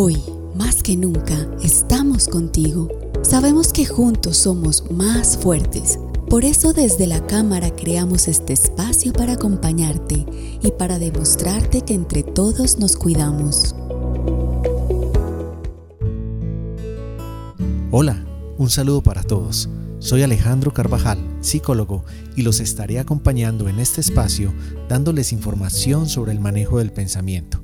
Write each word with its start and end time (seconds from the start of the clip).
Hoy, 0.00 0.16
más 0.54 0.80
que 0.84 0.96
nunca, 0.96 1.48
estamos 1.60 2.28
contigo. 2.28 2.86
Sabemos 3.22 3.72
que 3.72 3.84
juntos 3.84 4.36
somos 4.36 4.88
más 4.92 5.36
fuertes. 5.36 5.98
Por 6.30 6.44
eso 6.44 6.72
desde 6.72 7.08
la 7.08 7.26
Cámara 7.26 7.74
creamos 7.74 8.28
este 8.28 8.52
espacio 8.52 9.12
para 9.12 9.32
acompañarte 9.32 10.24
y 10.62 10.70
para 10.78 11.00
demostrarte 11.00 11.80
que 11.80 11.94
entre 11.94 12.22
todos 12.22 12.78
nos 12.78 12.96
cuidamos. 12.96 13.74
Hola, 17.90 18.24
un 18.56 18.70
saludo 18.70 19.02
para 19.02 19.24
todos. 19.24 19.68
Soy 19.98 20.22
Alejandro 20.22 20.72
Carvajal, 20.72 21.18
psicólogo, 21.40 22.04
y 22.36 22.42
los 22.42 22.60
estaré 22.60 23.00
acompañando 23.00 23.68
en 23.68 23.80
este 23.80 24.00
espacio 24.00 24.54
dándoles 24.88 25.32
información 25.32 26.08
sobre 26.08 26.30
el 26.30 26.38
manejo 26.38 26.78
del 26.78 26.92
pensamiento 26.92 27.57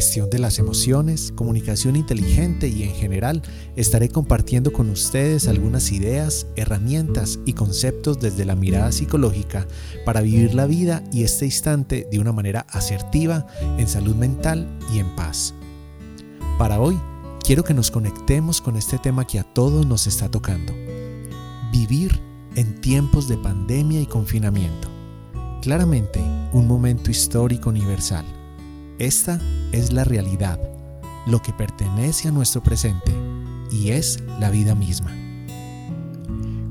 gestión 0.00 0.30
de 0.30 0.38
las 0.38 0.58
emociones, 0.58 1.30
comunicación 1.36 1.94
inteligente 1.94 2.68
y 2.68 2.84
en 2.84 2.94
general 2.94 3.42
estaré 3.76 4.08
compartiendo 4.08 4.72
con 4.72 4.88
ustedes 4.88 5.46
algunas 5.46 5.92
ideas, 5.92 6.46
herramientas 6.56 7.38
y 7.44 7.52
conceptos 7.52 8.18
desde 8.18 8.46
la 8.46 8.56
mirada 8.56 8.92
psicológica 8.92 9.68
para 10.06 10.22
vivir 10.22 10.54
la 10.54 10.64
vida 10.64 11.04
y 11.12 11.24
este 11.24 11.44
instante 11.44 12.08
de 12.10 12.18
una 12.18 12.32
manera 12.32 12.64
asertiva, 12.70 13.46
en 13.76 13.86
salud 13.88 14.16
mental 14.16 14.66
y 14.90 15.00
en 15.00 15.16
paz. 15.16 15.52
Para 16.56 16.80
hoy, 16.80 16.98
quiero 17.44 17.62
que 17.62 17.74
nos 17.74 17.90
conectemos 17.90 18.62
con 18.62 18.76
este 18.76 18.96
tema 18.96 19.26
que 19.26 19.38
a 19.38 19.44
todos 19.44 19.84
nos 19.84 20.06
está 20.06 20.30
tocando. 20.30 20.72
Vivir 21.72 22.18
en 22.56 22.80
tiempos 22.80 23.28
de 23.28 23.36
pandemia 23.36 24.00
y 24.00 24.06
confinamiento. 24.06 24.88
Claramente, 25.60 26.20
un 26.54 26.66
momento 26.66 27.10
histórico 27.10 27.68
universal 27.68 28.39
esta 29.00 29.40
es 29.72 29.92
la 29.92 30.04
realidad, 30.04 30.60
lo 31.26 31.40
que 31.40 31.52
pertenece 31.52 32.28
a 32.28 32.32
nuestro 32.32 32.62
presente 32.62 33.12
y 33.72 33.90
es 33.90 34.22
la 34.38 34.50
vida 34.50 34.74
misma. 34.74 35.10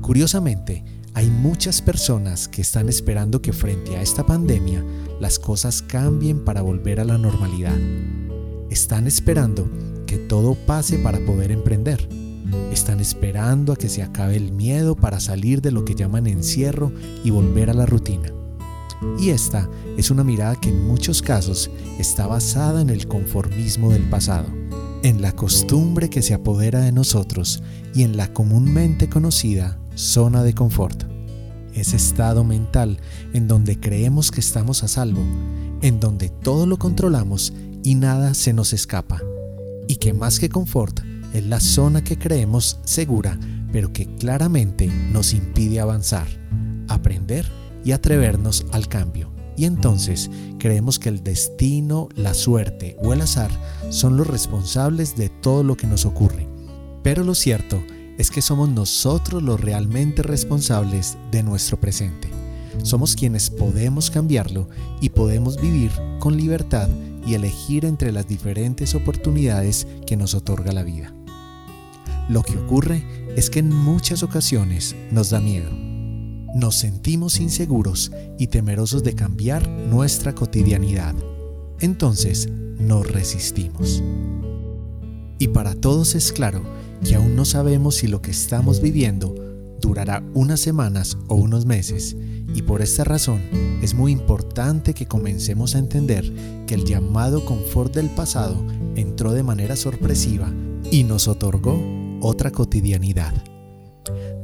Curiosamente, 0.00 0.84
hay 1.12 1.28
muchas 1.28 1.82
personas 1.82 2.46
que 2.46 2.62
están 2.62 2.88
esperando 2.88 3.42
que 3.42 3.52
frente 3.52 3.96
a 3.96 4.02
esta 4.02 4.24
pandemia 4.24 4.84
las 5.20 5.40
cosas 5.40 5.82
cambien 5.82 6.44
para 6.44 6.62
volver 6.62 7.00
a 7.00 7.04
la 7.04 7.18
normalidad. 7.18 7.76
Están 8.70 9.08
esperando 9.08 9.68
que 10.06 10.16
todo 10.16 10.54
pase 10.54 10.98
para 10.98 11.18
poder 11.26 11.50
emprender. 11.50 12.08
Están 12.72 13.00
esperando 13.00 13.72
a 13.72 13.76
que 13.76 13.88
se 13.88 14.02
acabe 14.02 14.36
el 14.36 14.52
miedo 14.52 14.94
para 14.94 15.18
salir 15.18 15.60
de 15.62 15.72
lo 15.72 15.84
que 15.84 15.96
llaman 15.96 16.28
encierro 16.28 16.92
y 17.24 17.30
volver 17.30 17.70
a 17.70 17.74
la 17.74 17.86
rutina. 17.86 18.32
Y 19.18 19.30
esta 19.30 19.68
es 19.96 20.10
una 20.10 20.24
mirada 20.24 20.56
que 20.56 20.70
en 20.70 20.86
muchos 20.86 21.22
casos 21.22 21.70
está 21.98 22.26
basada 22.26 22.80
en 22.80 22.90
el 22.90 23.06
conformismo 23.06 23.92
del 23.92 24.08
pasado, 24.08 24.48
en 25.02 25.22
la 25.22 25.32
costumbre 25.32 26.10
que 26.10 26.22
se 26.22 26.34
apodera 26.34 26.80
de 26.80 26.92
nosotros 26.92 27.62
y 27.94 28.02
en 28.02 28.16
la 28.16 28.32
comúnmente 28.32 29.08
conocida 29.08 29.78
zona 29.94 30.42
de 30.42 30.54
confort. 30.54 31.04
Ese 31.74 31.96
estado 31.96 32.44
mental 32.44 32.98
en 33.32 33.48
donde 33.48 33.78
creemos 33.78 34.30
que 34.30 34.40
estamos 34.40 34.82
a 34.82 34.88
salvo, 34.88 35.22
en 35.82 36.00
donde 36.00 36.28
todo 36.28 36.66
lo 36.66 36.78
controlamos 36.78 37.52
y 37.82 37.94
nada 37.94 38.34
se 38.34 38.52
nos 38.52 38.72
escapa, 38.72 39.22
y 39.88 39.96
que 39.96 40.12
más 40.12 40.38
que 40.38 40.48
confort 40.48 41.00
es 41.32 41.46
la 41.46 41.60
zona 41.60 42.02
que 42.02 42.18
creemos 42.18 42.80
segura, 42.84 43.38
pero 43.72 43.92
que 43.92 44.06
claramente 44.16 44.88
nos 45.12 45.32
impide 45.32 45.80
avanzar, 45.80 46.26
aprender 46.88 47.59
y 47.84 47.92
atrevernos 47.92 48.66
al 48.72 48.88
cambio. 48.88 49.30
Y 49.56 49.66
entonces 49.66 50.30
creemos 50.58 50.98
que 50.98 51.10
el 51.10 51.22
destino, 51.22 52.08
la 52.14 52.34
suerte 52.34 52.96
o 53.02 53.12
el 53.12 53.20
azar 53.20 53.50
son 53.90 54.16
los 54.16 54.26
responsables 54.26 55.16
de 55.16 55.28
todo 55.28 55.62
lo 55.62 55.76
que 55.76 55.86
nos 55.86 56.06
ocurre. 56.06 56.46
Pero 57.02 57.24
lo 57.24 57.34
cierto 57.34 57.82
es 58.16 58.30
que 58.30 58.42
somos 58.42 58.68
nosotros 58.68 59.42
los 59.42 59.60
realmente 59.60 60.22
responsables 60.22 61.18
de 61.30 61.42
nuestro 61.42 61.78
presente. 61.78 62.28
Somos 62.82 63.16
quienes 63.16 63.50
podemos 63.50 64.10
cambiarlo 64.10 64.68
y 65.00 65.10
podemos 65.10 65.60
vivir 65.60 65.90
con 66.18 66.36
libertad 66.36 66.88
y 67.26 67.34
elegir 67.34 67.84
entre 67.84 68.12
las 68.12 68.26
diferentes 68.26 68.94
oportunidades 68.94 69.86
que 70.06 70.16
nos 70.16 70.34
otorga 70.34 70.72
la 70.72 70.82
vida. 70.82 71.14
Lo 72.28 72.42
que 72.42 72.56
ocurre 72.56 73.04
es 73.36 73.50
que 73.50 73.58
en 73.58 73.74
muchas 73.74 74.22
ocasiones 74.22 74.94
nos 75.10 75.30
da 75.30 75.40
miedo 75.40 75.89
nos 76.54 76.76
sentimos 76.76 77.40
inseguros 77.40 78.10
y 78.38 78.48
temerosos 78.48 79.04
de 79.04 79.14
cambiar 79.14 79.68
nuestra 79.68 80.34
cotidianidad. 80.34 81.14
Entonces 81.80 82.48
nos 82.78 83.10
resistimos. 83.10 84.02
Y 85.38 85.48
para 85.48 85.74
todos 85.74 86.14
es 86.14 86.32
claro 86.32 86.62
que 87.04 87.14
aún 87.14 87.34
no 87.34 87.44
sabemos 87.44 87.96
si 87.96 88.06
lo 88.06 88.20
que 88.20 88.30
estamos 88.30 88.80
viviendo 88.80 89.34
durará 89.80 90.22
unas 90.34 90.60
semanas 90.60 91.16
o 91.28 91.34
unos 91.34 91.64
meses, 91.64 92.16
y 92.54 92.62
por 92.62 92.82
esta 92.82 93.04
razón 93.04 93.40
es 93.80 93.94
muy 93.94 94.12
importante 94.12 94.92
que 94.92 95.06
comencemos 95.06 95.74
a 95.74 95.78
entender 95.78 96.30
que 96.66 96.74
el 96.74 96.84
llamado 96.84 97.44
confort 97.44 97.94
del 97.94 98.10
pasado 98.10 98.62
entró 98.96 99.32
de 99.32 99.42
manera 99.42 99.76
sorpresiva 99.76 100.52
y 100.90 101.04
nos 101.04 101.28
otorgó 101.28 101.80
otra 102.20 102.50
cotidianidad. 102.50 103.49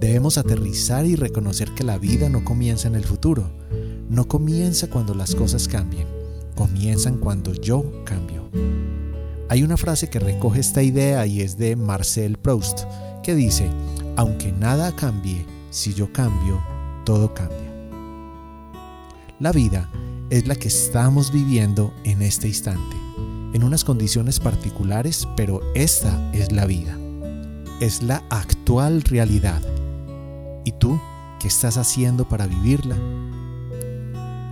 Debemos 0.00 0.36
aterrizar 0.36 1.06
y 1.06 1.16
reconocer 1.16 1.72
que 1.72 1.82
la 1.82 1.96
vida 1.96 2.28
no 2.28 2.44
comienza 2.44 2.86
en 2.86 2.96
el 2.96 3.04
futuro, 3.04 3.50
no 4.10 4.28
comienza 4.28 4.88
cuando 4.88 5.14
las 5.14 5.34
cosas 5.34 5.68
cambien, 5.68 6.06
comienzan 6.54 7.16
cuando 7.16 7.54
yo 7.54 8.04
cambio. 8.04 8.50
Hay 9.48 9.62
una 9.62 9.78
frase 9.78 10.10
que 10.10 10.18
recoge 10.18 10.60
esta 10.60 10.82
idea 10.82 11.26
y 11.26 11.40
es 11.40 11.56
de 11.56 11.76
Marcel 11.76 12.36
Proust, 12.36 12.80
que 13.22 13.34
dice, 13.34 13.70
aunque 14.16 14.52
nada 14.52 14.94
cambie, 14.94 15.46
si 15.70 15.94
yo 15.94 16.12
cambio, 16.12 16.62
todo 17.06 17.32
cambia. 17.32 17.72
La 19.40 19.50
vida 19.50 19.88
es 20.28 20.46
la 20.46 20.56
que 20.56 20.68
estamos 20.68 21.32
viviendo 21.32 21.94
en 22.04 22.20
este 22.20 22.48
instante, 22.48 22.96
en 23.54 23.64
unas 23.64 23.82
condiciones 23.82 24.40
particulares, 24.40 25.26
pero 25.36 25.62
esta 25.74 26.30
es 26.34 26.52
la 26.52 26.66
vida. 26.66 26.98
Es 27.80 28.02
la 28.02 28.22
actual 28.28 29.02
realidad 29.02 29.62
¿Y 30.66 30.72
tú 30.72 31.00
qué 31.38 31.46
estás 31.46 31.76
haciendo 31.78 32.28
para 32.28 32.48
vivirla? 32.48 32.96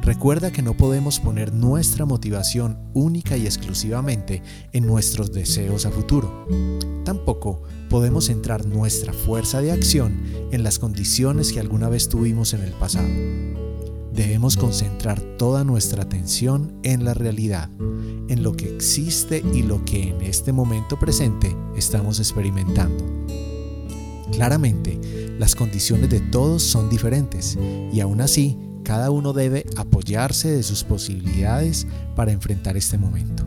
Recuerda 0.02 0.52
que 0.52 0.62
no 0.62 0.76
podemos 0.76 1.18
poner 1.18 1.52
nuestra 1.52 2.06
motivación 2.06 2.78
única 2.94 3.36
y 3.36 3.46
exclusivamente 3.46 4.40
en 4.72 4.86
nuestros 4.86 5.32
deseos 5.32 5.86
a 5.86 5.90
futuro. 5.90 6.46
Tampoco 7.04 7.64
podemos 7.90 8.26
centrar 8.26 8.64
nuestra 8.64 9.12
fuerza 9.12 9.60
de 9.60 9.72
acción 9.72 10.22
en 10.52 10.62
las 10.62 10.78
condiciones 10.78 11.52
que 11.52 11.58
alguna 11.58 11.88
vez 11.88 12.08
tuvimos 12.08 12.54
en 12.54 12.62
el 12.62 12.72
pasado. 12.72 13.08
Debemos 14.12 14.56
concentrar 14.56 15.20
toda 15.36 15.64
nuestra 15.64 16.04
atención 16.04 16.78
en 16.84 17.04
la 17.04 17.14
realidad, 17.14 17.70
en 18.28 18.44
lo 18.44 18.52
que 18.52 18.72
existe 18.72 19.42
y 19.52 19.62
lo 19.62 19.84
que 19.84 20.10
en 20.10 20.22
este 20.22 20.52
momento 20.52 20.96
presente 20.96 21.56
estamos 21.76 22.20
experimentando. 22.20 23.04
Claramente, 24.32 25.00
las 25.38 25.54
condiciones 25.54 26.10
de 26.10 26.20
todos 26.20 26.62
son 26.62 26.88
diferentes 26.88 27.58
y 27.92 28.00
aún 28.00 28.20
así 28.20 28.58
cada 28.84 29.10
uno 29.10 29.32
debe 29.32 29.66
apoyarse 29.76 30.50
de 30.50 30.62
sus 30.62 30.84
posibilidades 30.84 31.86
para 32.14 32.32
enfrentar 32.32 32.76
este 32.76 32.98
momento. 32.98 33.44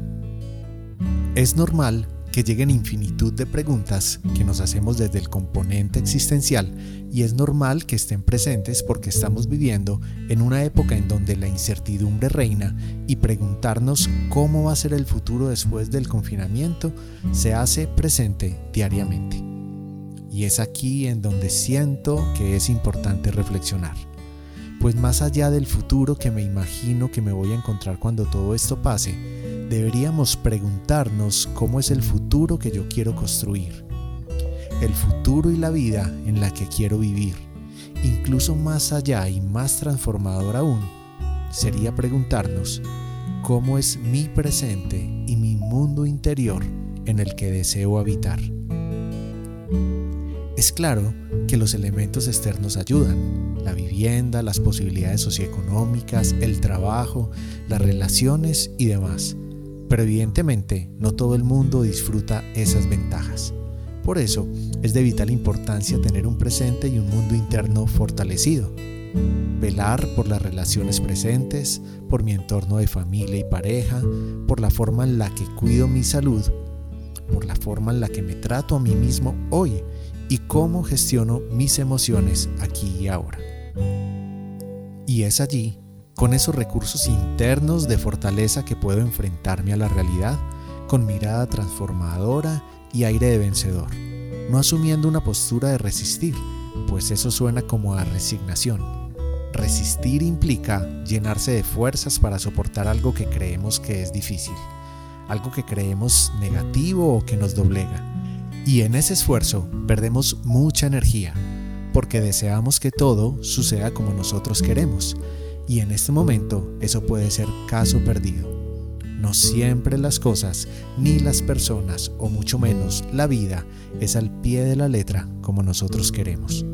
Es 1.35 1.55
normal 1.55 2.07
que 2.31 2.43
lleguen 2.43 2.69
infinitud 2.69 3.33
de 3.33 3.45
preguntas 3.45 4.19
que 4.35 4.43
nos 4.43 4.59
hacemos 4.59 4.97
desde 4.97 5.17
el 5.19 5.29
componente 5.29 5.97
existencial 5.97 6.71
y 7.11 7.23
es 7.23 7.33
normal 7.33 7.85
que 7.85 7.95
estén 7.95 8.21
presentes 8.21 8.83
porque 8.83 9.09
estamos 9.09 9.47
viviendo 9.47 10.01
en 10.29 10.41
una 10.41 10.63
época 10.63 10.95
en 10.95 11.07
donde 11.07 11.35
la 11.35 11.47
incertidumbre 11.47 12.29
reina 12.29 12.75
y 13.07 13.15
preguntarnos 13.15 14.09
cómo 14.29 14.65
va 14.65 14.73
a 14.73 14.75
ser 14.75 14.93
el 14.93 15.05
futuro 15.05 15.47
después 15.47 15.89
del 15.89 16.07
confinamiento 16.07 16.93
se 17.31 17.55
hace 17.55 17.87
presente 17.87 18.59
diariamente. 18.71 19.56
Y 20.37 20.43
es 20.43 20.59
aquí 20.59 21.07
en 21.07 21.23
donde 21.23 21.49
siento 21.49 22.23
que 22.37 22.55
es 22.55 22.69
importante 22.69 23.31
reflexionar. 23.31 23.95
Pues 24.79 24.93
más 24.95 25.23
allá 25.23 25.49
del 25.49 25.65
futuro 25.65 26.15
que 26.15 26.29
me 26.29 26.43
imagino 26.43 27.09
que 27.09 27.23
me 27.23 27.31
voy 27.31 27.53
a 27.53 27.55
encontrar 27.55 27.97
cuando 27.97 28.25
todo 28.25 28.53
esto 28.53 28.79
pase, 28.79 29.17
deberíamos 29.67 30.37
preguntarnos 30.37 31.49
cómo 31.55 31.79
es 31.79 31.89
el 31.89 32.03
futuro 32.03 32.59
que 32.59 32.69
yo 32.69 32.87
quiero 32.87 33.15
construir. 33.15 33.83
El 34.79 34.93
futuro 34.93 35.49
y 35.49 35.57
la 35.57 35.71
vida 35.71 36.03
en 36.27 36.39
la 36.39 36.53
que 36.53 36.67
quiero 36.67 36.99
vivir. 36.99 37.33
Incluso 38.03 38.55
más 38.55 38.93
allá 38.93 39.27
y 39.29 39.41
más 39.41 39.77
transformador 39.77 40.55
aún, 40.55 40.81
sería 41.49 41.95
preguntarnos 41.95 42.83
cómo 43.41 43.79
es 43.79 43.97
mi 43.97 44.25
presente 44.25 44.99
y 44.99 45.35
mi 45.35 45.55
mundo 45.55 46.05
interior 46.05 46.63
en 47.07 47.17
el 47.17 47.33
que 47.33 47.49
deseo 47.49 47.97
habitar. 47.97 48.39
Es 50.57 50.71
claro 50.71 51.13
que 51.47 51.55
los 51.55 51.75
elementos 51.75 52.27
externos 52.27 52.77
ayudan, 52.77 53.63
la 53.63 53.75
vivienda, 53.75 54.41
las 54.41 54.59
posibilidades 54.59 55.21
socioeconómicas, 55.21 56.33
el 56.41 56.61
trabajo, 56.61 57.29
las 57.69 57.79
relaciones 57.79 58.71
y 58.79 58.87
demás. 58.87 59.37
Pero 59.87 60.01
evidentemente 60.01 60.89
no 60.97 61.11
todo 61.11 61.35
el 61.35 61.43
mundo 61.43 61.83
disfruta 61.83 62.43
esas 62.55 62.89
ventajas. 62.89 63.53
Por 64.03 64.17
eso 64.17 64.47
es 64.81 64.95
de 64.95 65.03
vital 65.03 65.29
importancia 65.29 66.01
tener 66.01 66.25
un 66.25 66.39
presente 66.39 66.87
y 66.87 66.97
un 66.97 67.07
mundo 67.07 67.35
interno 67.35 67.85
fortalecido. 67.85 68.73
Velar 69.61 70.07
por 70.15 70.27
las 70.27 70.41
relaciones 70.41 70.99
presentes, 70.99 71.83
por 72.09 72.23
mi 72.23 72.31
entorno 72.31 72.77
de 72.77 72.87
familia 72.87 73.37
y 73.37 73.43
pareja, 73.43 74.01
por 74.47 74.59
la 74.59 74.71
forma 74.71 75.03
en 75.03 75.19
la 75.19 75.29
que 75.29 75.45
cuido 75.55 75.87
mi 75.87 76.03
salud, 76.03 76.41
por 77.31 77.45
la 77.45 77.55
forma 77.55 77.91
en 77.91 77.99
la 77.99 78.09
que 78.09 78.23
me 78.23 78.33
trato 78.33 78.75
a 78.75 78.79
mí 78.79 78.95
mismo 78.95 79.35
hoy 79.51 79.83
y 80.29 80.39
cómo 80.39 80.83
gestiono 80.83 81.41
mis 81.51 81.79
emociones 81.79 82.49
aquí 82.59 82.87
y 82.99 83.07
ahora. 83.07 83.39
Y 85.05 85.23
es 85.23 85.39
allí, 85.39 85.79
con 86.15 86.33
esos 86.33 86.55
recursos 86.55 87.07
internos 87.07 87.87
de 87.87 87.97
fortaleza 87.97 88.65
que 88.65 88.75
puedo 88.75 88.99
enfrentarme 88.99 89.73
a 89.73 89.77
la 89.77 89.87
realidad 89.87 90.37
con 90.87 91.05
mirada 91.05 91.47
transformadora 91.47 92.63
y 92.93 93.03
aire 93.03 93.27
de 93.27 93.37
vencedor, 93.37 93.93
no 94.49 94.57
asumiendo 94.57 95.07
una 95.07 95.23
postura 95.23 95.69
de 95.69 95.77
resistir, 95.77 96.35
pues 96.87 97.11
eso 97.11 97.31
suena 97.31 97.61
como 97.61 97.93
a 97.93 98.03
resignación. 98.03 98.81
Resistir 99.53 100.23
implica 100.23 101.03
llenarse 101.03 101.51
de 101.51 101.63
fuerzas 101.63 102.19
para 102.19 102.39
soportar 102.39 102.87
algo 102.87 103.13
que 103.13 103.25
creemos 103.25 103.79
que 103.79 104.01
es 104.03 104.11
difícil, 104.11 104.55
algo 105.27 105.51
que 105.51 105.63
creemos 105.63 106.31
negativo 106.39 107.17
o 107.17 107.25
que 107.25 107.37
nos 107.37 107.55
doblega. 107.55 108.03
Y 108.67 108.81
en 108.81 108.95
ese 108.95 109.13
esfuerzo 109.13 109.65
perdemos 109.87 110.39
mucha 110.43 110.87
energía, 110.87 111.33
porque 111.93 112.19
deseamos 112.19 112.81
que 112.81 112.91
todo 112.91 113.41
suceda 113.41 113.91
como 113.91 114.11
nosotros 114.11 114.61
queremos, 114.61 115.15
y 115.69 115.79
en 115.79 115.91
este 115.91 116.11
momento 116.11 116.75
eso 116.81 117.05
puede 117.05 117.31
ser 117.31 117.47
caso 117.69 118.03
perdido. 118.03 118.45
No 119.21 119.33
siempre 119.33 119.97
las 119.97 120.19
cosas, 120.19 120.67
ni 120.97 121.17
las 121.17 121.41
personas, 121.41 122.11
o 122.17 122.27
mucho 122.27 122.59
menos 122.59 123.05
la 123.13 123.25
vida, 123.25 123.65
es 124.01 124.17
al 124.17 124.29
pie 124.41 124.65
de 124.65 124.75
la 124.75 124.89
letra 124.89 125.29
como 125.41 125.63
nosotros 125.63 126.11
queremos. 126.11 126.65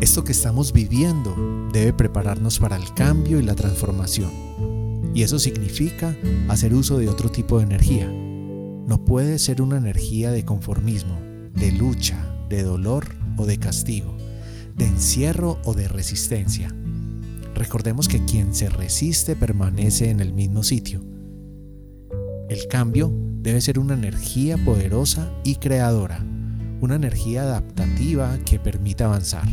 Esto 0.00 0.24
que 0.24 0.32
estamos 0.32 0.72
viviendo 0.72 1.68
debe 1.70 1.92
prepararnos 1.92 2.58
para 2.58 2.76
el 2.76 2.94
cambio 2.94 3.38
y 3.38 3.42
la 3.42 3.54
transformación. 3.54 4.30
Y 5.12 5.22
eso 5.22 5.38
significa 5.38 6.16
hacer 6.48 6.72
uso 6.72 6.96
de 6.96 7.10
otro 7.10 7.30
tipo 7.30 7.58
de 7.58 7.64
energía. 7.64 8.10
No 8.88 9.04
puede 9.04 9.38
ser 9.38 9.62
una 9.62 9.76
energía 9.76 10.32
de 10.32 10.44
conformismo, 10.44 11.16
de 11.54 11.70
lucha, 11.70 12.18
de 12.48 12.64
dolor 12.64 13.14
o 13.36 13.46
de 13.46 13.58
castigo, 13.58 14.16
de 14.76 14.86
encierro 14.86 15.60
o 15.64 15.74
de 15.74 15.86
resistencia. 15.86 16.74
Recordemos 17.54 18.08
que 18.08 18.24
quien 18.24 18.52
se 18.52 18.68
resiste 18.68 19.36
permanece 19.36 20.10
en 20.10 20.18
el 20.18 20.32
mismo 20.32 20.64
sitio 20.64 21.08
el 22.48 22.66
cambio 22.66 23.12
debe 23.42 23.60
ser 23.60 23.78
una 23.78 23.92
energía 23.92 24.56
poderosa 24.64 25.30
y 25.44 25.56
creadora, 25.56 26.24
una 26.80 26.94
energía 26.94 27.42
adaptativa 27.42 28.38
que 28.46 28.58
permita 28.58 29.04
avanzar. 29.04 29.46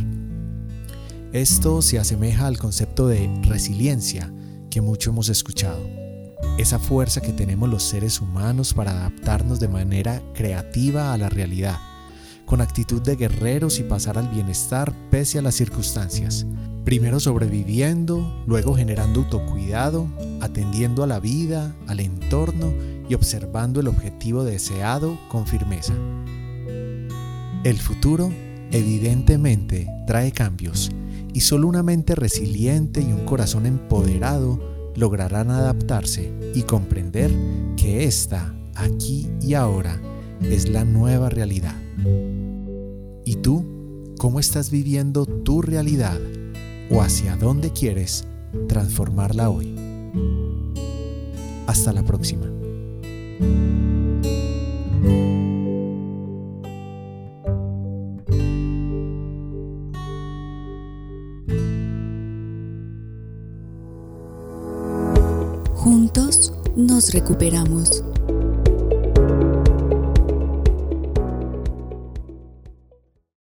Esto 1.34 1.82
se 1.82 1.98
asemeja 1.98 2.46
al 2.46 2.56
concepto 2.56 3.06
de 3.06 3.30
resiliencia 3.42 4.32
que 4.70 4.80
mucho 4.80 5.10
hemos 5.10 5.28
escuchado, 5.28 5.86
esa 6.58 6.78
fuerza 6.78 7.20
que 7.20 7.32
tenemos 7.32 7.68
los 7.68 7.82
seres 7.82 8.20
humanos 8.20 8.72
para 8.72 8.92
adaptarnos 8.92 9.60
de 9.60 9.68
manera 9.68 10.22
creativa 10.34 11.12
a 11.12 11.18
la 11.18 11.28
realidad, 11.28 11.78
con 12.46 12.62
actitud 12.62 13.02
de 13.02 13.16
guerreros 13.16 13.78
y 13.78 13.82
pasar 13.82 14.16
al 14.16 14.28
bienestar 14.28 14.92
pese 15.10 15.38
a 15.38 15.42
las 15.42 15.54
circunstancias, 15.54 16.46
primero 16.84 17.20
sobreviviendo, 17.20 18.42
luego 18.46 18.74
generando 18.74 19.20
autocuidado, 19.20 20.06
atendiendo 20.40 21.02
a 21.02 21.06
la 21.06 21.20
vida, 21.20 21.74
al 21.88 22.00
entorno 22.00 22.72
y 23.08 23.14
observando 23.14 23.80
el 23.80 23.88
objetivo 23.88 24.42
deseado 24.42 25.18
con 25.28 25.46
firmeza. 25.46 25.92
El 27.64 27.78
futuro 27.78 28.32
evidentemente 28.70 29.88
trae 30.06 30.32
cambios 30.32 30.90
y 31.34 31.40
solo 31.40 31.68
una 31.68 31.82
mente 31.82 32.14
resiliente 32.14 33.02
y 33.02 33.12
un 33.12 33.26
corazón 33.26 33.66
empoderado 33.66 34.75
lograrán 34.96 35.50
adaptarse 35.50 36.32
y 36.54 36.62
comprender 36.62 37.30
que 37.76 38.04
esta, 38.04 38.54
aquí 38.74 39.28
y 39.40 39.54
ahora, 39.54 40.00
es 40.42 40.68
la 40.68 40.84
nueva 40.84 41.28
realidad. 41.28 41.76
¿Y 43.24 43.36
tú? 43.36 44.14
¿Cómo 44.18 44.40
estás 44.40 44.70
viviendo 44.70 45.26
tu 45.26 45.62
realidad? 45.62 46.18
¿O 46.90 47.02
hacia 47.02 47.36
dónde 47.36 47.72
quieres 47.72 48.26
transformarla 48.68 49.50
hoy? 49.50 49.74
Hasta 51.66 51.92
la 51.92 52.02
próxima. 52.02 52.46
Juntos 65.86 66.52
nos 66.74 67.12
recuperamos. 67.12 68.02